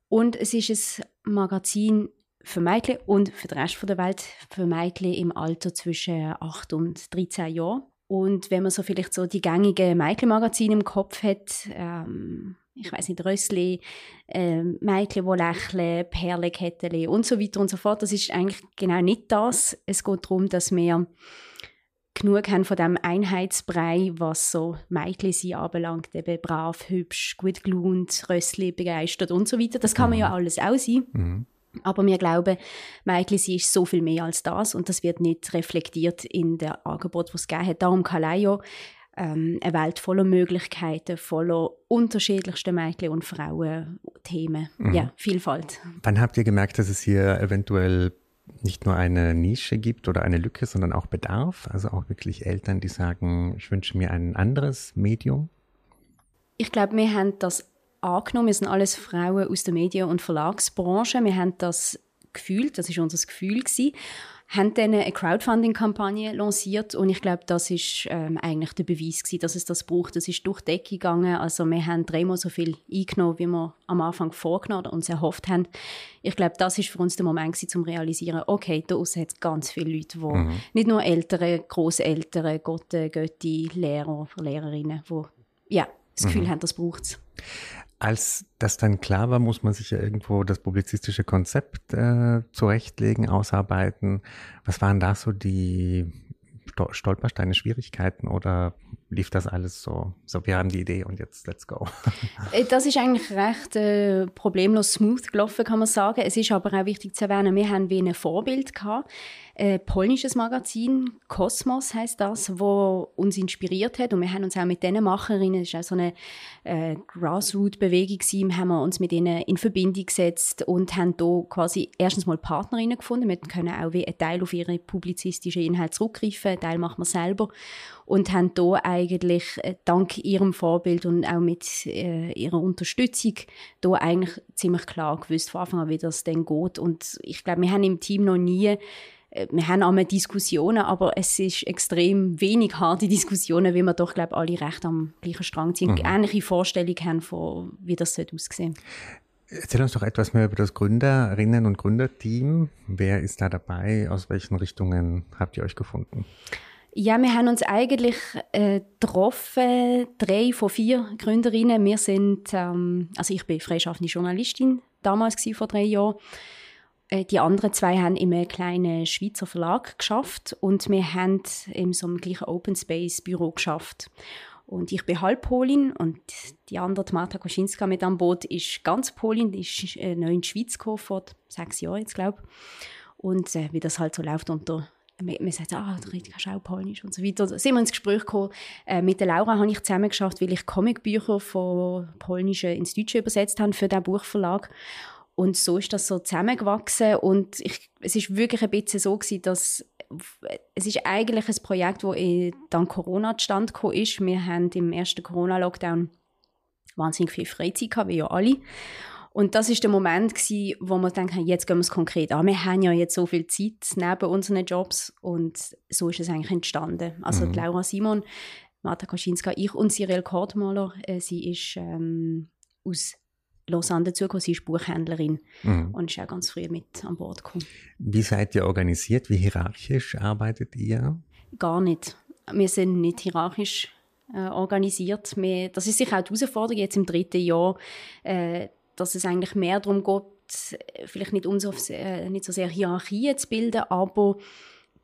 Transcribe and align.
Und 0.08 0.36
es 0.36 0.54
ist 0.54 1.00
ein 1.00 1.32
Magazin 1.32 2.08
für 2.42 2.60
Mädchen 2.60 2.98
und 3.06 3.30
für 3.30 3.48
den 3.48 3.58
Rest 3.58 3.76
der 3.82 3.98
Welt, 3.98 4.22
für 4.50 4.66
Mädchen 4.66 5.12
im 5.12 5.36
Alter 5.36 5.74
zwischen 5.74 6.34
8 6.38 6.72
und 6.74 7.14
13 7.14 7.54
Jahren. 7.54 7.82
Und 8.08 8.52
wenn 8.52 8.62
man 8.62 8.70
so 8.70 8.84
vielleicht 8.84 9.12
so 9.12 9.26
die 9.26 9.40
gängigen 9.40 9.98
Mädchenmagazine 9.98 10.74
im 10.74 10.84
Kopf 10.84 11.24
hat, 11.24 11.68
ähm, 11.72 12.54
ich 12.74 12.92
weiß 12.92 13.08
nicht, 13.08 13.24
Rössli, 13.24 13.80
äh, 14.28 14.62
Mädchen, 14.62 15.24
die 15.24 15.36
lächeln, 15.36 16.08
Perlenketten 16.08 17.08
und 17.08 17.26
so 17.26 17.40
weiter 17.40 17.60
und 17.60 17.70
so 17.70 17.76
fort, 17.76 18.02
das 18.02 18.12
ist 18.12 18.30
eigentlich 18.30 18.62
genau 18.76 19.00
nicht 19.00 19.32
das. 19.32 19.76
Es 19.86 20.04
geht 20.04 20.24
darum, 20.24 20.48
dass 20.48 20.70
wir 20.70 21.06
genug 22.16 22.48
haben 22.48 22.64
von 22.64 22.76
dem 22.76 22.98
Einheitsbrei, 23.00 24.12
was 24.14 24.50
so 24.50 24.76
Mädchen 24.88 25.32
sie 25.32 25.54
anbelangt, 25.54 26.14
eben 26.14 26.38
brav, 26.40 26.88
hübsch, 26.88 27.36
gut 27.36 27.62
gelaunt, 27.62 28.24
Rössli, 28.28 28.72
begeistert 28.72 29.30
und 29.30 29.48
so 29.48 29.58
weiter. 29.58 29.78
Das 29.78 29.94
kann 29.94 30.10
man 30.10 30.18
ja 30.18 30.28
mhm. 30.28 30.34
alles 30.34 30.58
auch 30.58 30.76
sein. 30.76 31.06
Mhm. 31.12 31.46
Aber 31.82 32.04
wir 32.06 32.18
glauben, 32.18 32.56
Mädchen 33.04 33.38
sie 33.38 33.56
ist 33.56 33.72
so 33.72 33.84
viel 33.84 34.02
mehr 34.02 34.24
als 34.24 34.42
das 34.42 34.74
und 34.74 34.88
das 34.88 35.02
wird 35.02 35.20
nicht 35.20 35.52
reflektiert 35.52 36.24
in 36.24 36.58
der 36.58 36.86
Angebot, 36.86 37.34
was 37.34 37.42
es 37.42 37.48
gegeben 37.48 37.68
hat. 37.68 37.82
Darum 37.82 38.02
Kaleio 38.02 38.62
ähm, 39.16 39.58
eine 39.62 39.72
Welt 39.72 39.98
voller 39.98 40.24
Möglichkeiten, 40.24 41.16
voller 41.16 41.70
unterschiedlichster 41.88 42.72
Mädchen 42.72 43.10
und 43.10 43.24
Frauen 43.24 44.00
Themen. 44.22 44.68
Mhm. 44.78 44.94
Ja, 44.94 45.12
Vielfalt. 45.16 45.80
Wann 46.02 46.20
habt 46.20 46.36
ihr 46.36 46.44
gemerkt, 46.44 46.78
dass 46.78 46.88
es 46.88 47.00
hier 47.00 47.40
eventuell 47.40 48.12
nicht 48.62 48.86
nur 48.86 48.96
eine 48.96 49.34
Nische 49.34 49.78
gibt 49.78 50.08
oder 50.08 50.22
eine 50.22 50.38
Lücke, 50.38 50.66
sondern 50.66 50.92
auch 50.92 51.06
Bedarf? 51.06 51.68
Also 51.70 51.88
auch 51.88 52.08
wirklich 52.08 52.46
Eltern, 52.46 52.80
die 52.80 52.88
sagen, 52.88 53.54
ich 53.56 53.70
wünsche 53.70 53.96
mir 53.96 54.10
ein 54.10 54.36
anderes 54.36 54.94
Medium? 54.96 55.48
Ich 56.56 56.72
glaube, 56.72 56.96
wir 56.96 57.12
haben 57.12 57.38
das 57.38 57.70
angenommen. 58.00 58.46
Wir 58.46 58.54
sind 58.54 58.68
alles 58.68 58.94
Frauen 58.94 59.48
aus 59.48 59.64
der 59.64 59.74
Medien- 59.74 60.08
und 60.08 60.22
Verlagsbranche. 60.22 61.22
Wir 61.22 61.36
haben 61.36 61.54
das 61.58 61.98
gefühlt, 62.32 62.78
das 62.78 62.88
ist 62.88 62.98
unser 62.98 63.24
Gefühl 63.26 63.60
gewesen, 63.60 63.92
haben 64.48 64.74
dann 64.74 64.94
eine 64.94 65.10
Crowdfunding-Kampagne 65.10 66.32
lanciert 66.32 66.94
und 66.94 67.08
ich 67.08 67.20
glaube, 67.20 67.42
das 67.46 67.70
ist 67.70 68.06
ähm, 68.10 68.38
eigentlich 68.40 68.74
der 68.74 68.84
Beweis 68.84 69.24
gewesen, 69.24 69.40
dass 69.40 69.56
es 69.56 69.64
das 69.64 69.84
braucht. 69.84 70.14
Das 70.14 70.28
ist 70.28 70.46
durch 70.46 70.60
die 70.60 70.72
Decke 70.72 70.90
gegangen. 70.90 71.36
Also 71.36 71.64
wir 71.64 71.84
haben 71.84 72.06
dreimal 72.06 72.36
so 72.36 72.48
viel 72.48 72.76
eingenommen, 72.92 73.38
wie 73.38 73.46
wir 73.46 73.74
am 73.88 74.00
Anfang 74.00 74.30
vorgenommen 74.30 74.86
und 74.86 74.92
uns 74.92 75.08
erhofft 75.08 75.48
haben. 75.48 75.66
Ich 76.22 76.36
glaube, 76.36 76.54
das 76.58 76.78
ist 76.78 76.90
für 76.90 76.98
uns 76.98 77.16
der 77.16 77.24
Moment 77.24 77.54
gewesen, 77.54 77.68
zum 77.68 77.82
realisieren, 77.82 78.42
okay, 78.46 78.84
da 78.86 78.94
aussen 78.94 79.22
hat 79.22 79.32
es 79.32 79.40
ganz 79.40 79.72
viele 79.72 79.90
Leute, 79.90 80.18
die 80.18 80.24
mhm. 80.24 80.60
nicht 80.74 80.86
nur 80.86 81.02
Eltern, 81.02 81.62
Großeltern, 81.66 82.60
Götter, 82.62 83.08
Götti, 83.08 83.68
Lehrer, 83.74 84.28
Lehrerinnen, 84.40 85.02
die 85.08 85.22
ja, 85.74 85.88
das 86.14 86.26
Gefühl 86.26 86.42
mhm. 86.42 86.50
haben, 86.50 86.60
das 86.60 86.72
braucht 86.72 87.02
es. 87.02 87.20
Als 87.98 88.44
das 88.58 88.76
dann 88.76 89.00
klar 89.00 89.30
war, 89.30 89.38
muss 89.38 89.62
man 89.62 89.72
sich 89.72 89.90
ja 89.90 89.98
irgendwo 89.98 90.44
das 90.44 90.58
publizistische 90.58 91.24
Konzept 91.24 91.94
äh, 91.94 92.42
zurechtlegen, 92.52 93.28
ausarbeiten. 93.28 94.22
Was 94.64 94.82
waren 94.82 95.00
da 95.00 95.14
so 95.14 95.32
die 95.32 96.12
Stolpersteine, 96.90 97.54
Schwierigkeiten 97.54 98.28
oder 98.28 98.74
lief 99.08 99.30
das 99.30 99.46
alles 99.46 99.82
so, 99.82 100.12
so 100.26 100.46
wir 100.46 100.58
haben 100.58 100.68
die 100.68 100.80
Idee 100.80 101.04
und 101.04 101.18
jetzt 101.18 101.46
let's 101.46 101.66
go? 101.66 101.86
Äh, 102.52 102.64
das 102.64 102.86
ist 102.86 102.96
eigentlich 102.96 103.32
recht 103.32 103.76
äh, 103.76 104.26
problemlos 104.26 104.92
smooth 104.92 105.32
gelaufen, 105.32 105.64
kann 105.64 105.78
man 105.78 105.88
sagen. 105.88 106.20
Es 106.20 106.36
ist 106.36 106.52
aber 106.52 106.72
auch 106.72 106.84
wichtig 106.84 107.14
zu 107.14 107.24
erwähnen, 107.24 107.54
wir 107.56 107.68
haben 107.70 107.88
wie 107.90 108.00
ein 108.00 108.14
Vorbild 108.14 108.74
gehabt 108.74 109.10
äh, 109.58 109.78
polnisches 109.78 110.34
Magazin, 110.34 111.12
Kosmos 111.28 111.94
heißt 111.94 112.20
das, 112.20 112.58
wo 112.58 113.08
uns 113.16 113.38
inspiriert 113.38 113.98
hat. 113.98 114.12
Und 114.12 114.20
wir 114.20 114.30
haben 114.30 114.44
uns 114.44 114.56
auch 114.56 114.66
mit 114.66 114.82
diesen 114.82 115.02
Macherinnen, 115.02 115.60
das 115.60 115.72
war 115.72 115.80
auch 115.80 115.84
so 115.84 115.94
eine 115.94 116.12
äh, 116.64 116.96
Grassroot-Bewegung 117.06 118.54
haben 118.56 118.68
wir 118.68 118.82
uns 118.82 119.00
mit 119.00 119.12
ihnen 119.12 119.42
in 119.42 119.56
Verbindung 119.56 120.04
gesetzt 120.04 120.62
und 120.62 120.94
haben 120.96 121.16
da 121.16 121.42
quasi 121.48 121.90
erstens 121.96 122.26
mal 122.26 122.36
Partnerinnen 122.36 122.98
gefunden, 122.98 123.28
wir 123.28 123.36
können 123.36 123.72
auch 123.72 123.94
wie 123.94 124.06
einen 124.06 124.18
Teil 124.18 124.42
auf 124.42 124.52
ihre 124.52 124.78
publizistischen 124.78 125.62
Inhalte 125.62 125.96
zurückgreifen, 125.96 126.50
einen 126.50 126.60
Teil 126.60 126.78
machen 126.78 126.98
wir 126.98 127.06
selber. 127.06 127.48
Und 128.04 128.32
haben 128.32 128.52
da 128.54 128.74
eigentlich 128.84 129.58
äh, 129.62 129.76
dank 129.84 130.18
ihrem 130.18 130.52
Vorbild 130.52 131.06
und 131.06 131.24
auch 131.24 131.40
mit 131.40 131.86
äh, 131.86 132.30
ihrer 132.32 132.60
Unterstützung 132.60 133.34
da 133.80 133.92
eigentlich 133.92 134.40
ziemlich 134.54 134.86
klar 134.86 135.18
gewusst 135.18 135.50
von 135.50 135.62
Anfang 135.62 135.80
an, 135.80 135.88
wie 135.88 135.98
das 135.98 136.24
denn 136.24 136.44
geht. 136.44 136.78
Und 136.78 137.18
ich 137.22 137.42
glaube, 137.42 137.62
wir 137.62 137.70
haben 137.72 137.82
im 137.82 138.00
Team 138.00 138.24
noch 138.24 138.36
nie 138.36 138.76
wir 139.50 139.68
haben 139.68 139.82
auch 139.82 140.04
Diskussionen, 140.04 140.78
aber 140.78 141.12
es 141.16 141.38
ist 141.38 141.66
extrem 141.66 142.40
wenig 142.40 142.78
harte 142.78 143.08
Diskussionen, 143.08 143.74
wie 143.74 143.82
wir 143.82 143.94
doch, 143.94 144.14
glaube 144.14 144.36
alle 144.36 144.60
recht 144.60 144.84
am 144.84 145.12
gleichen 145.20 145.44
Strang 145.44 145.74
ziehen, 145.74 145.92
mhm. 145.92 146.02
ähnliche 146.04 146.42
Vorstellungen 146.42 147.04
haben, 147.04 147.20
von, 147.20 147.72
wie 147.80 147.96
das 147.96 148.18
aussehen 148.18 148.74
Erzähl 149.48 149.80
uns 149.80 149.92
doch 149.92 150.02
etwas 150.02 150.34
mehr 150.34 150.46
über 150.46 150.56
das 150.56 150.74
Gründerinnen- 150.74 151.66
und 151.66 151.78
Gründerteam. 151.78 152.68
Wer 152.88 153.20
ist 153.20 153.40
da 153.40 153.48
dabei? 153.48 154.10
Aus 154.10 154.28
welchen 154.28 154.56
Richtungen 154.56 155.24
habt 155.38 155.56
ihr 155.56 155.62
euch 155.62 155.76
gefunden? 155.76 156.24
Ja, 156.92 157.18
wir 157.18 157.32
haben 157.34 157.46
uns 157.46 157.62
eigentlich 157.62 158.16
äh, 158.52 158.80
getroffen, 158.98 160.08
drei 160.18 160.52
von 160.52 160.70
vier 160.70 161.06
Gründerinnen. 161.18 161.84
Wir 161.84 161.98
sind, 161.98 162.54
ähm, 162.54 163.10
also 163.16 163.34
ich 163.34 163.46
bin 163.46 163.60
freischaffende 163.60 164.10
Journalistin 164.10 164.80
damals 165.02 165.36
gewesen, 165.36 165.54
vor 165.54 165.68
drei 165.68 165.82
Jahren. 165.82 166.16
Äh, 167.08 167.24
die 167.24 167.38
anderen 167.38 167.72
zwei 167.72 167.98
haben 167.98 168.16
in 168.16 168.32
einem 168.32 168.48
kleinen 168.48 169.06
Schweizer 169.06 169.46
Verlag 169.46 169.98
geschafft 169.98 170.56
und 170.60 170.88
wir 170.88 171.14
haben 171.14 171.42
in 171.66 171.92
so 171.92 172.06
einem 172.06 172.18
gleichen 172.18 172.44
Open 172.44 172.76
Space 172.76 173.20
Büro 173.20 173.52
geschafft. 173.52 174.10
Und 174.66 174.90
ich 174.90 175.06
bin 175.06 175.20
halb 175.20 175.42
Polin 175.42 175.92
und 175.92 176.18
die 176.70 176.78
andere, 176.78 177.06
Marta 177.12 177.38
Koschinska 177.38 177.86
mit 177.86 178.02
am 178.02 178.18
Boot, 178.18 178.44
ist 178.44 178.82
ganz 178.82 179.14
Polin, 179.14 179.52
die 179.52 179.60
ist 179.60 179.96
äh, 179.96 180.16
neu 180.16 180.32
in 180.32 180.40
die 180.40 180.48
Schweiz 180.48 180.76
gekommen, 180.76 180.98
vor 180.98 181.24
sechs 181.48 181.80
Jahren 181.80 182.00
jetzt, 182.00 182.16
glaube 182.16 182.42
Und 183.16 183.54
äh, 183.54 183.68
wie 183.70 183.78
das 183.78 184.00
halt 184.00 184.16
so 184.16 184.22
läuft 184.22 184.50
unter 184.50 184.88
man 185.22 185.50
sagt, 185.50 185.72
ah, 185.72 185.96
Rita 186.12 186.30
kannst 186.30 186.48
auch 186.48 186.62
Polnisch 186.62 187.02
und 187.02 187.14
so 187.14 187.22
weiter. 187.22 187.46
Da 187.46 187.58
sind 187.58 187.74
wir 187.74 187.80
ins 187.80 187.90
Gespräch 187.90 188.20
gekommen. 188.20 188.50
Äh, 188.84 189.00
mit 189.00 189.18
der 189.18 189.28
Laura 189.28 189.56
habe 189.56 189.70
ich 189.70 189.82
zusammen 189.82 190.10
geschafft, 190.10 190.42
weil 190.42 190.52
ich 190.52 190.66
Comicbücher 190.66 191.40
von 191.40 192.08
Polnischen 192.18 192.72
ins 192.72 192.92
Deutsche 192.92 193.18
übersetzt 193.18 193.58
habe 193.58 193.72
für 193.72 193.88
den 193.88 194.02
Buchverlag. 194.02 194.68
Und 195.36 195.56
so 195.56 195.76
ist 195.76 195.92
das 195.92 196.06
so 196.06 196.18
zusammengewachsen 196.18 197.16
und 197.16 197.60
ich, 197.60 197.90
es 198.00 198.16
ist 198.16 198.34
wirklich 198.34 198.62
ein 198.62 198.70
bisschen 198.70 199.00
so 199.00 199.16
gewesen, 199.18 199.42
dass 199.42 199.84
es 200.74 200.86
ist 200.86 201.04
eigentlich 201.04 201.48
ein 201.48 201.62
Projekt, 201.62 202.04
das 202.04 202.16
dann 202.70 202.88
Corona 202.88 203.36
zustande 203.36 203.72
gekommen 203.72 203.94
ist. 203.94 204.20
Wir 204.20 204.46
haben 204.46 204.70
im 204.70 204.92
ersten 204.92 205.22
Corona-Lockdown 205.22 206.10
wahnsinnig 206.96 207.32
viel 207.32 207.44
Freizeit 207.44 207.90
gehabt, 207.90 208.08
wie 208.08 208.16
ja 208.16 208.28
alle. 208.28 208.56
Und 209.36 209.54
das 209.54 209.68
ist 209.68 209.82
der 209.82 209.90
Moment 209.90 210.34
gewesen, 210.34 210.78
wo 210.80 210.96
wir 210.96 211.10
denken, 211.10 211.46
jetzt 211.46 211.66
gehen 211.66 211.76
wir 211.76 211.82
es 211.82 211.90
konkret 211.90 212.32
an. 212.32 212.46
Wir 212.46 212.64
haben 212.64 212.80
ja 212.80 212.92
jetzt 212.92 213.14
so 213.14 213.26
viel 213.26 213.46
Zeit 213.46 213.92
neben 213.96 214.30
unseren 214.30 214.64
Jobs 214.64 215.12
und 215.20 215.76
so 215.90 216.08
ist 216.08 216.20
es 216.20 216.30
eigentlich 216.30 216.50
entstanden. 216.50 217.12
Also 217.20 217.44
mhm. 217.44 217.52
Laura 217.52 217.82
Simon, 217.82 218.24
Marta 218.82 219.04
Kaczynska, 219.04 219.52
ich 219.54 219.74
und 219.74 219.92
Cyril 219.92 220.22
Kortmaler, 220.22 220.94
äh, 221.02 221.20
sie 221.20 221.50
ist 221.50 221.76
ähm, 221.76 222.48
aus 222.82 223.16
Lausanne 223.66 224.04
dazugekommen. 224.04 224.40
Sie 224.40 224.52
ist 224.52 224.64
Buchhändlerin 224.64 225.40
mhm. 225.62 225.90
und 225.92 226.10
ist 226.10 226.18
auch 226.18 226.26
ganz 226.26 226.50
früh 226.50 226.68
mit 226.68 227.04
an 227.04 227.16
Bord 227.16 227.42
gekommen. 227.42 227.64
Wie 227.98 228.22
seid 228.22 228.54
ihr 228.54 228.66
organisiert? 228.66 229.30
Wie 229.30 229.36
hierarchisch 229.36 230.16
arbeitet 230.16 230.76
ihr? 230.76 231.18
Gar 231.58 231.80
nicht. 231.80 232.16
Wir 232.52 232.68
sind 232.68 233.00
nicht 233.00 233.20
hierarchisch 233.20 233.92
äh, 234.34 234.48
organisiert. 234.48 235.36
Wir, 235.36 235.68
das 235.68 235.86
ist 235.86 235.98
sicher 235.98 236.18
auch 236.18 236.22
die 236.22 236.34
Herausforderung 236.34 236.78
jetzt 236.78 236.96
im 236.96 237.06
dritten 237.06 237.40
Jahr, 237.40 237.76
äh, 238.22 238.68
dass 238.94 239.14
es 239.14 239.24
eigentlich 239.24 239.54
mehr 239.54 239.80
darum 239.80 240.02
geht, 240.02 240.78
vielleicht 241.06 241.32
nicht, 241.32 241.46
auf, 241.46 241.90
äh, 241.90 242.28
nicht 242.30 242.44
so 242.44 242.52
sehr 242.52 242.68
Hierarchien 242.68 243.36
zu 243.36 243.48
bilden, 243.48 243.82
aber 243.88 244.36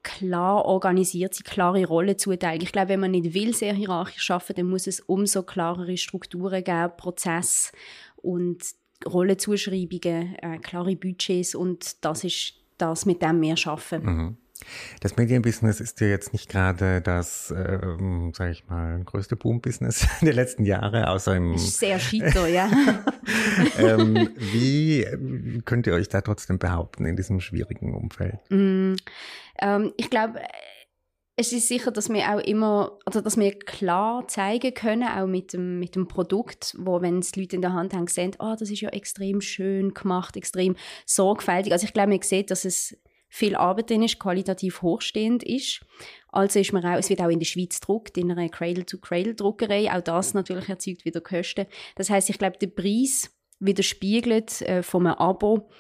klar 0.03 0.65
organisiert 0.65 1.35
sind, 1.35 1.47
klare 1.47 1.85
Rollen 1.87 2.19
zuteilen. 2.19 2.63
Ich 2.63 2.73
glaube, 2.73 2.91
wenn 2.91 3.01
man 3.01 3.13
nicht 3.13 3.35
will, 3.35 3.55
sehr 3.55 3.75
hierarchisch 3.75 4.31
arbeiten, 4.31 4.55
dann 4.55 4.71
muss 4.71 4.87
es 4.87 5.01
umso 5.01 5.43
klarere 5.43 5.97
Strukturen 5.97 6.65
geben, 6.65 6.93
Prozesse 6.97 7.73
und 8.23 8.63
Rollenzuschreibungen, 9.07 10.37
äh, 10.37 10.59
klare 10.59 10.97
Budgets 10.97 11.55
und 11.55 12.05
das 12.05 12.25
ist 12.25 12.55
das, 12.79 13.07
mit 13.07 13.23
dem 13.23 13.41
wir 13.41 13.57
arbeiten. 13.67 14.05
Mhm. 14.05 14.37
Das 15.01 15.17
Medienbusiness 15.17 15.81
ist 15.81 16.01
ja 16.01 16.07
jetzt 16.07 16.33
nicht 16.33 16.49
gerade 16.49 17.01
das, 17.01 17.53
ähm, 17.57 18.33
sage 18.35 18.53
ich 18.53 18.69
mal, 18.69 19.03
größte 19.05 19.37
Boom-Business 19.37 20.07
der 20.23 20.35
letzten 20.35 20.65
Jahre, 20.65 21.09
außer 21.09 21.37
im... 21.37 21.59
Sehr 21.59 21.99
schizo, 21.99 22.47
ja. 22.47 22.71
ähm, 23.79 24.31
wie 24.37 25.07
könnt 25.65 25.87
ihr 25.87 25.95
euch 25.95 26.09
da 26.09 26.21
trotzdem 26.21 26.59
behaupten 26.59 27.07
in 27.07 27.17
diesem 27.17 27.41
schwierigen 27.41 27.95
Umfeld? 27.95 28.39
Mm, 28.51 28.95
ähm, 29.61 29.93
ich 29.97 30.11
glaube, 30.11 30.41
es 31.35 31.53
ist 31.53 31.69
sicher, 31.69 31.91
dass 31.91 32.11
wir 32.11 32.35
auch 32.35 32.41
immer, 32.41 32.99
oder 33.07 33.23
dass 33.23 33.39
wir 33.39 33.59
klar 33.59 34.29
zeigen 34.29 34.75
können, 34.75 35.09
auch 35.09 35.27
mit 35.27 35.55
dem, 35.55 35.79
mit 35.79 35.97
dem 35.97 36.07
Produkt, 36.07 36.77
wo, 36.79 37.01
wenn 37.01 37.21
es 37.21 37.37
Leute 37.37 37.57
in 37.57 37.63
der 37.63 37.73
Hand 37.73 37.95
haben, 37.95 38.07
sehen, 38.07 38.33
oh, 38.39 38.55
das 38.59 38.71
ist 38.71 38.83
ja 38.83 38.91
extrem 38.91 39.41
schön 39.41 39.95
gemacht, 39.95 40.37
extrem 40.37 40.77
sorgfältig. 41.07 41.73
Also 41.73 41.87
ich 41.87 41.95
glaube, 41.95 42.11
man 42.11 42.21
sieht, 42.23 42.51
dass 42.51 42.67
es 42.67 42.99
viel 43.31 43.57
Arbeit 43.57 43.89
drin 43.89 44.03
ist, 44.03 44.19
qualitativ 44.19 44.83
hochstehend 44.83 45.43
ist. 45.43 45.81
Also 46.29 46.61
ist 46.61 46.75
man 46.75 46.85
auch, 46.85 46.99
es 46.99 47.09
wird 47.09 47.23
auch 47.23 47.31
in 47.31 47.39
der 47.39 47.47
Schweiz 47.47 47.81
gedruckt, 47.81 48.19
in 48.19 48.31
einer 48.31 48.51
Cradle-to-Cradle-Druckerei. 48.51 49.91
Auch 49.91 50.03
das 50.03 50.35
natürlich 50.35 50.69
erzeugt 50.69 51.07
wieder 51.07 51.23
Kosten. 51.23 51.65
Das 51.97 52.11
heißt, 52.11 52.29
ich 52.29 52.37
glaube, 52.37 52.59
der 52.59 52.67
Preis 52.67 53.35
widerspiegelt 53.59 54.61
äh, 54.63 54.83
einem 54.93 55.07
Abo, 55.07 55.71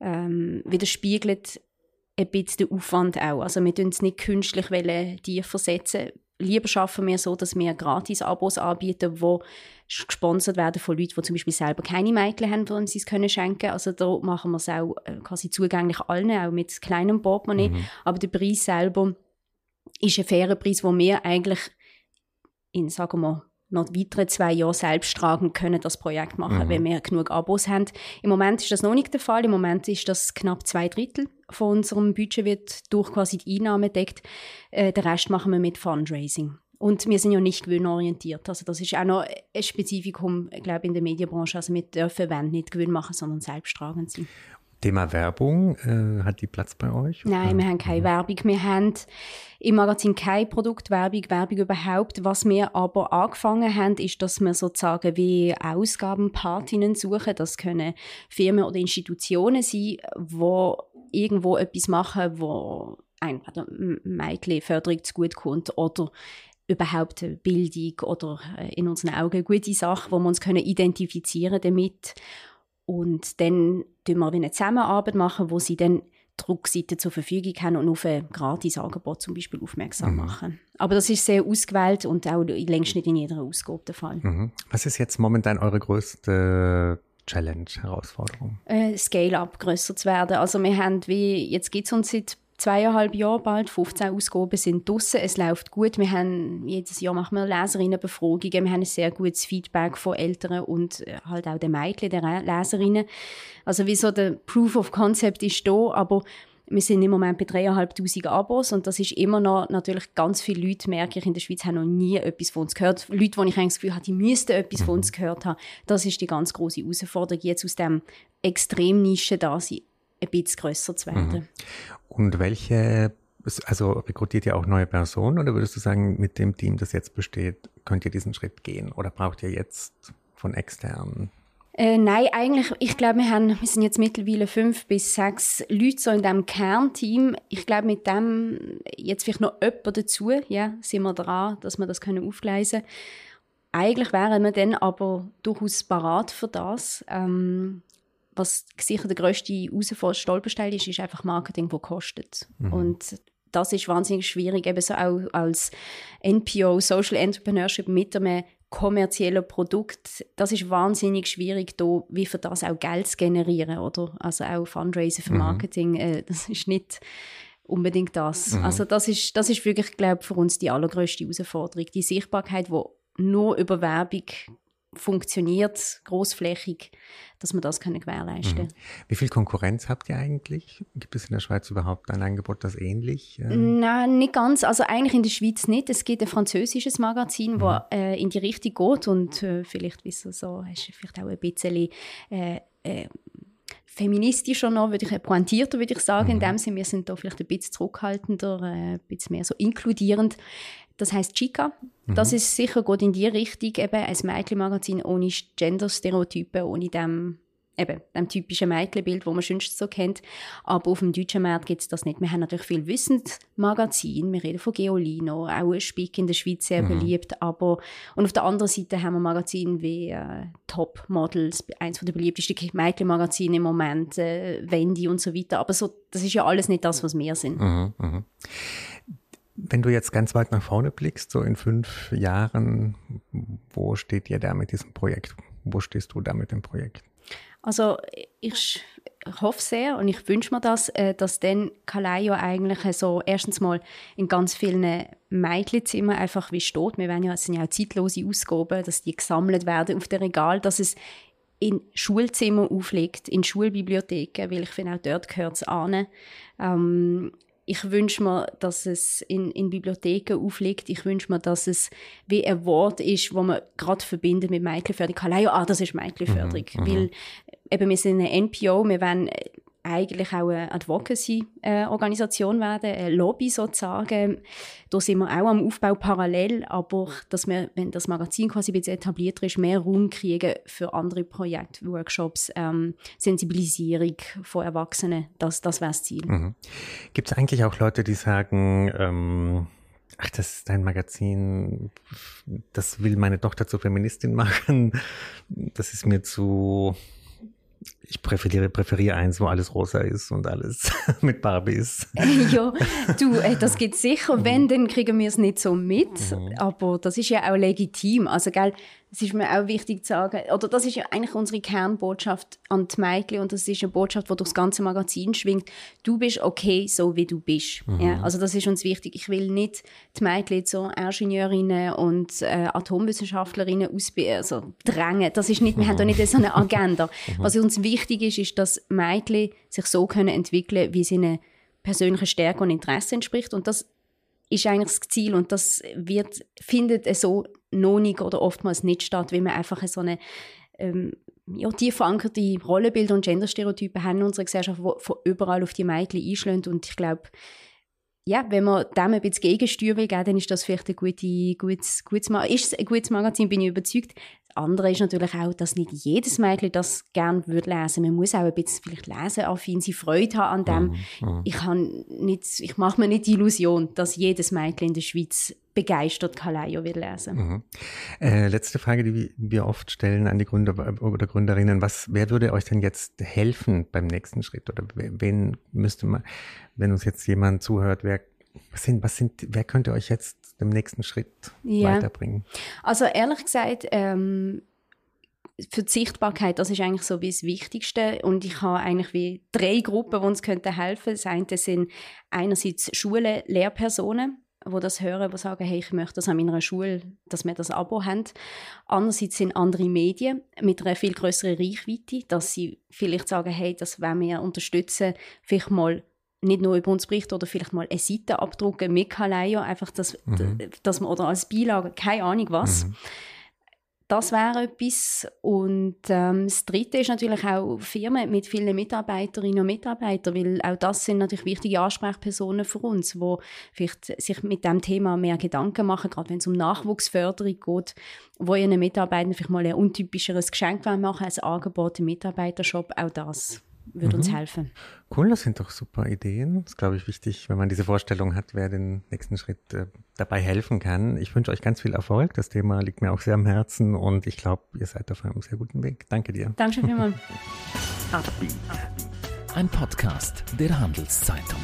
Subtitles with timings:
[0.00, 1.60] ähm, widerspiegelt
[2.18, 3.42] ein bisschen den Aufwand auch.
[3.42, 4.66] Also wir tun es nicht künstlich
[5.26, 6.10] die versetzen.
[6.38, 9.38] Lieber schaffen wir so, dass wir Gratis-Abos anbieten, die
[10.06, 13.28] gesponsert werden von Leuten, die zum Beispiel selber keine Mädchen haben, die sie es können
[13.28, 13.70] schenken.
[13.70, 17.68] Also da machen wir es auch äh, quasi zugänglich allen, auch mit kleinem Portemonnaie.
[17.68, 17.84] Mhm.
[18.04, 19.14] Aber der Preis selber
[20.00, 21.60] ist ein fairer Preis, wo wir eigentlich
[22.72, 26.68] in, sagen wir, noch weitere zwei Jahre selbst tragen können, das Projekt machen, mhm.
[26.68, 27.86] wenn wir genug Abos haben.
[28.22, 29.44] Im Moment ist das noch nicht der Fall.
[29.44, 33.92] Im Moment ist das knapp zwei Drittel von unserem Budget wird durch quasi die Einnahmen
[33.92, 34.22] deckt.
[34.70, 36.58] Äh, den Rest machen wir mit Fundraising.
[36.78, 38.48] Und wir sind ja nicht gewinnorientiert.
[38.48, 39.24] Also das ist auch noch
[39.54, 41.58] ein Spezifikum, glaube in der Medienbranche.
[41.58, 44.26] Also wir dürfen, wenn nicht Gewinn machen, sondern selbsttragend sein.
[44.80, 47.26] Thema Werbung, äh, hat die Platz bei euch?
[47.26, 47.36] Oder?
[47.36, 48.04] Nein, wir haben keine.
[48.04, 48.36] Werbung.
[48.44, 48.94] Wir haben
[49.58, 52.24] im Magazin keine Produktwerbung, Werbung überhaupt.
[52.24, 57.34] Was wir aber angefangen haben, ist, dass wir sozusagen wie Ausgabenpartinnen suchen.
[57.36, 57.94] Das können
[58.28, 60.76] Firmen oder Institutionen sein, die
[61.12, 63.42] irgendwo etwas machen, wo ein
[64.04, 66.10] Mädchenförderung zu gut kommt oder
[66.70, 72.14] überhaupt Bildung oder äh, in unseren Augen gute Sache, wo wir uns können identifizieren damit
[72.90, 76.02] und dann machen wir eine Zusammenarbeit machen, wo sie dann
[76.36, 80.16] Druckseiten zur Verfügung haben und auf ein Gratis-Angebot zum Beispiel aufmerksam mhm.
[80.16, 80.60] machen.
[80.76, 84.16] Aber das ist sehr ausgewählt und auch längst nicht in jeder Ausgabe der Fall.
[84.16, 84.50] Mhm.
[84.72, 86.98] Was ist jetzt momentan eure größte
[87.28, 88.58] Challenge, Herausforderung?
[88.64, 90.38] Äh, Scale-up, grösser zu werden.
[90.38, 94.88] Also wir haben, wie, jetzt gibt es uns seit zweieinhalb Jahren bald, 15 Ausgaben sind
[94.88, 95.20] draussen.
[95.22, 95.98] Es läuft gut.
[95.98, 98.64] Wir haben, jedes Jahr machen wir Leserinnenbefragungen.
[98.64, 102.42] Wir haben ein sehr gutes Feedback von Eltern und äh, halt auch den Mädchen, der
[102.42, 103.06] Leserinnen.
[103.64, 106.22] Also wie so der Proof of Concept ist da, aber
[106.70, 110.68] wir sind im Moment bei 3'500 Abos und das ist immer noch, natürlich ganz viele
[110.68, 113.08] Leute, merke ich, in der Schweiz haben noch nie etwas von uns gehört.
[113.08, 115.58] Leute, wo ich eigentlich das Gefühl habe, die müssten etwas von uns gehört haben.
[115.86, 118.02] Das ist die ganz große Herausforderung, jetzt aus dem
[118.42, 119.80] Extremnischen da sein,
[120.20, 121.32] ein bisschen grösser zu werden.
[121.32, 121.48] Mhm.
[122.08, 123.12] Und welche,
[123.64, 127.14] also rekrutiert ihr auch neue Personen oder würdest du sagen, mit dem Team, das jetzt
[127.14, 131.30] besteht, könnt ihr diesen Schritt gehen oder braucht ihr jetzt von externen
[131.74, 135.98] äh, nein, eigentlich, ich glaube, wir, haben, wir sind jetzt mittlerweile fünf bis sechs Leute
[135.98, 137.36] so in diesem Kernteam.
[137.48, 141.86] Ich glaube, mit dem jetzt vielleicht noch jemand dazu, ja, sind wir dran, dass wir
[141.86, 142.92] das können aufgleisen können.
[143.72, 147.04] Eigentlich wären wir dann aber durchaus parat für das.
[147.08, 147.82] Ähm,
[148.40, 152.48] was sicher der grösste Herausforderung Stolperstein ist, ist einfach Marketing, das kostet.
[152.58, 152.72] Mhm.
[152.72, 153.20] Und
[153.52, 155.70] das ist wahnsinnig schwierig, eben so auch als
[156.24, 160.24] NPO, Social Entrepreneurship mit einem kommerziellen Produkt.
[160.36, 164.14] Das ist wahnsinnig schwierig, da, wie für das auch Geld zu generieren, oder?
[164.20, 165.38] Also auch Fundraising für mhm.
[165.38, 165.96] Marketing, mhm.
[165.96, 167.00] äh, das ist nicht
[167.64, 168.52] unbedingt das.
[168.52, 168.64] Mhm.
[168.64, 171.86] Also das ist, das ist wirklich, glaube ich, für uns die allergrößte Herausforderung.
[171.92, 174.24] Die Sichtbarkeit, wo nur über Werbung
[174.92, 176.90] funktioniert, großflächig,
[177.38, 178.64] dass wir das können gewährleisten.
[178.64, 178.68] Mhm.
[179.08, 180.84] Wie viel Konkurrenz habt ihr eigentlich?
[180.96, 183.38] Gibt es in der Schweiz überhaupt ein Angebot, das ähnlich?
[183.38, 184.64] Äh Nein, nicht ganz.
[184.64, 185.90] Also eigentlich in der Schweiz nicht.
[185.90, 187.58] Es gibt ein französisches Magazin, mhm.
[187.60, 191.28] das äh, in die Richtung geht und äh, vielleicht wissen so, hast du vielleicht auch
[191.28, 191.88] ein bisschen
[192.30, 193.08] äh, äh,
[193.84, 196.34] feministischer noch, würde ich, pointierter würde ich sagen, mhm.
[196.34, 199.54] in dem Sinne, wir sind da vielleicht ein bisschen zurückhaltender, äh, ein bisschen mehr so
[199.58, 200.36] inkludierend.
[201.00, 201.72] Das heißt Chica.
[202.06, 202.14] Mhm.
[202.14, 207.38] Das ist sicher gut in die Richtung, eben ein Mädchenmagazin ohne Genderstereotypen, ohne dem
[207.80, 210.22] eben dem typischen Mädchenbild, das man sonst so kennt.
[210.64, 212.20] Aber auf dem deutschen Markt gibt es das nicht.
[212.20, 214.32] Wir haben natürlich viel Wissensmagazin.
[214.32, 216.88] Wir reden von Geolino, auch ein Spick in der Schweiz sehr mhm.
[216.88, 217.40] beliebt.
[217.40, 217.78] Aber,
[218.16, 222.56] und auf der anderen Seite haben wir Magazine wie äh, Top Models, eins der beliebtesten
[222.72, 225.60] Mädchenmagazine im Moment, äh, Wendy und so weiter.
[225.60, 227.60] Aber so, das ist ja alles nicht das, was wir sind.
[227.60, 228.24] Mhm, mh.
[229.68, 232.94] Wenn du jetzt ganz weit nach vorne blickst, so in fünf Jahren,
[233.72, 235.34] wo steht ihr da mit diesem Projekt?
[235.64, 237.02] Wo stehst du da mit dem Projekt?
[237.62, 237.98] Also
[238.40, 238.82] ich,
[239.40, 243.80] hoffe sehr und ich wünsche mir das, äh, dass dann Kaleio eigentlich so erstens mal
[244.16, 246.96] in ganz vielen Mädchenzimmern einfach wie steht.
[246.96, 250.22] Wir werden ja, es sind ja auch zeitlose Ausgaben, dass die gesammelt werden auf dem
[250.22, 250.94] Regal, dass es
[251.58, 256.06] in Schulzimmern aufliegt, in Schulbibliotheken, weil ich finde, auch dort gehört es an.
[256.58, 257.32] Ähm,
[257.70, 260.88] ich wünsche mir, dass es in, in Bibliotheken aufliegt.
[260.88, 261.88] Ich wünsche mir, dass es
[262.26, 265.14] wie ein Wort ist, wo man gerade verbindet mit Mädchenförderung.
[265.14, 266.64] Kann ja, ah, das ist Mädchenförderung.
[266.74, 267.10] Mhm, mhm, weil
[267.70, 269.30] eben wir sind eine NPO, wir wollen
[269.82, 274.42] eigentlich auch eine Advocacy-Organisation werden, eine Lobby sozusagen.
[274.90, 278.88] Da sind wir auch am Aufbau parallel, aber dass wir, wenn das Magazin quasi jetzt
[278.88, 285.80] etabliert ist, mehr Raum kriegen für andere Projekte, Workshops, ähm, Sensibilisierung von Erwachsenen, das, das
[285.80, 286.26] wäre das Ziel.
[286.26, 286.54] Mhm.
[287.14, 289.66] Gibt es eigentlich auch Leute, die sagen, ähm
[290.18, 291.90] ach, das ist ein Magazin,
[292.72, 294.92] das will meine Tochter zur Feministin machen,
[295.48, 296.94] das ist mir zu
[298.10, 300.90] ich präferiere, präferiere eins, wo alles rosa ist und alles
[301.20, 302.08] mit Barbie ist.
[302.50, 302.72] ja,
[303.20, 304.44] du, äh, das geht sicher.
[304.44, 306.08] Wenn, dann kriegen wir es nicht so mit.
[306.32, 306.54] Mhm.
[306.58, 308.26] Aber das ist ja auch legitim.
[308.26, 308.72] Also, gell,
[309.12, 312.86] es ist mir auch wichtig zu sagen, oder das ist ja eigentlich unsere Kernbotschaft an
[312.86, 315.68] die Mädchen und das ist eine Botschaft, die durch das ganze Magazin schwingt.
[316.04, 317.86] Du bist okay, so wie du bist.
[317.88, 318.00] Mhm.
[318.00, 319.16] Ja, also das ist uns wichtig.
[319.16, 319.82] Ich will nicht
[320.16, 323.88] die Mädchen so Ingenieurinnen und äh, Atomwissenschaftlerinnen
[324.36, 325.32] also drängen.
[325.34, 327.06] Das ist nicht, wir haben da nicht so eine Agenda.
[327.06, 327.42] Mhm.
[327.42, 331.38] Was uns wichtig ist, ist, dass Mädchen sich so können entwickeln, wie sie ihnen
[331.82, 333.54] persönlichen Stärken und Interessen entspricht.
[333.54, 333.90] Und das
[334.50, 335.34] ist eigentlich das Ziel.
[335.34, 340.00] Und das wird, findet so noch nicht oder oftmals nicht statt, weil wir einfach so
[340.00, 340.18] eine
[340.78, 341.12] ähm,
[341.46, 345.84] ja, tief verankerte Rollenbilder und Genderstereotype haben in unserer Gesellschaft, die von überall auf die
[345.84, 346.68] Mädchen einschlägt.
[346.68, 347.22] Und ich glaube,
[348.26, 352.04] ja, wenn man dem ein bisschen Gegensteuer will, dann ist das vielleicht ein, gute, gutes,
[352.04, 354.12] gutes, ist ein gutes Magazin, bin ich überzeugt.
[354.54, 358.02] Andere ist natürlich auch, dass nicht jedes Mädchen das gerne würde lesen.
[358.02, 361.28] Man muss auch ein bisschen vielleicht lesen, affin sie Freude haben an dem.
[361.28, 361.40] Mhm, mhm.
[361.44, 361.56] Ich,
[362.20, 366.84] nicht, ich mache mir nicht die Illusion, dass jedes Mädchen in der Schweiz begeistert Kalayo
[366.84, 367.36] will lesen.
[367.36, 367.62] Mhm.
[368.20, 371.80] Äh, letzte Frage, die wir oft stellen an die Gründer oder Gründerinnen.
[371.80, 374.68] Was, wer würde euch denn jetzt helfen beim nächsten Schritt?
[374.68, 376.24] Oder wen müsste man,
[376.76, 378.20] wenn uns jetzt jemand zuhört, wer
[378.72, 381.94] was sind, was sind, wer könnte euch jetzt dem nächsten Schritt ja.
[381.94, 382.44] weiterbringen?
[382.82, 384.62] Also ehrlich gesagt, ähm,
[385.70, 388.20] für die Sichtbarkeit, das ist eigentlich so wie das Wichtigste.
[388.22, 391.12] Und ich habe eigentlich wie drei Gruppen, die uns könnten helfen.
[391.12, 391.90] Das eine sind
[392.30, 397.02] einerseits Schulen, Lehrpersonen, wo das hören, die sagen, hey, ich möchte das an meiner Schule,
[397.26, 398.24] dass wir das Abo haben.
[398.86, 404.00] Andererseits sind andere Medien mit einer viel größeren Reichweite, dass sie vielleicht sagen, hey, das
[404.00, 406.02] wollen wir unterstützen, vielleicht mal
[406.42, 410.18] nicht nur über uns berichten oder vielleicht mal eine Seite abdrucken mit Kaleio, einfach, dass,
[410.24, 410.58] mhm.
[410.82, 412.84] dass man, oder als Beilage, keine Ahnung was.
[412.84, 412.94] Mhm.
[414.10, 415.28] Das wäre etwas.
[415.40, 420.76] Und ähm, das Dritte ist natürlich auch Firmen mit vielen Mitarbeiterinnen und Mitarbeitern, weil auch
[420.76, 423.36] das sind natürlich wichtige Ansprechpersonen für uns, die
[423.72, 427.94] vielleicht sich mit dem Thema mehr Gedanken machen, gerade wenn es um Nachwuchsförderung geht,
[428.40, 433.62] wo ihren Mitarbeitern vielleicht mal ein untypischeres Geschenk machen, ein Angebot im Mitarbeitershop, auch das
[433.94, 434.14] würde mhm.
[434.14, 434.70] uns helfen.
[435.16, 436.62] Cool, das sind doch super Ideen.
[436.62, 439.86] Das ist, glaube ich, wichtig, wenn man diese Vorstellung hat, wer den nächsten Schritt äh,
[440.16, 441.16] dabei helfen kann.
[441.16, 442.34] Ich wünsche euch ganz viel Erfolg.
[442.34, 445.42] Das Thema liegt mir auch sehr am Herzen und ich glaube, ihr seid auf einem
[445.42, 446.06] sehr guten Weg.
[446.08, 446.52] Danke dir.
[446.56, 447.14] Dankeschön vielmals.
[449.54, 451.60] Ein Podcast der Handelszeitung.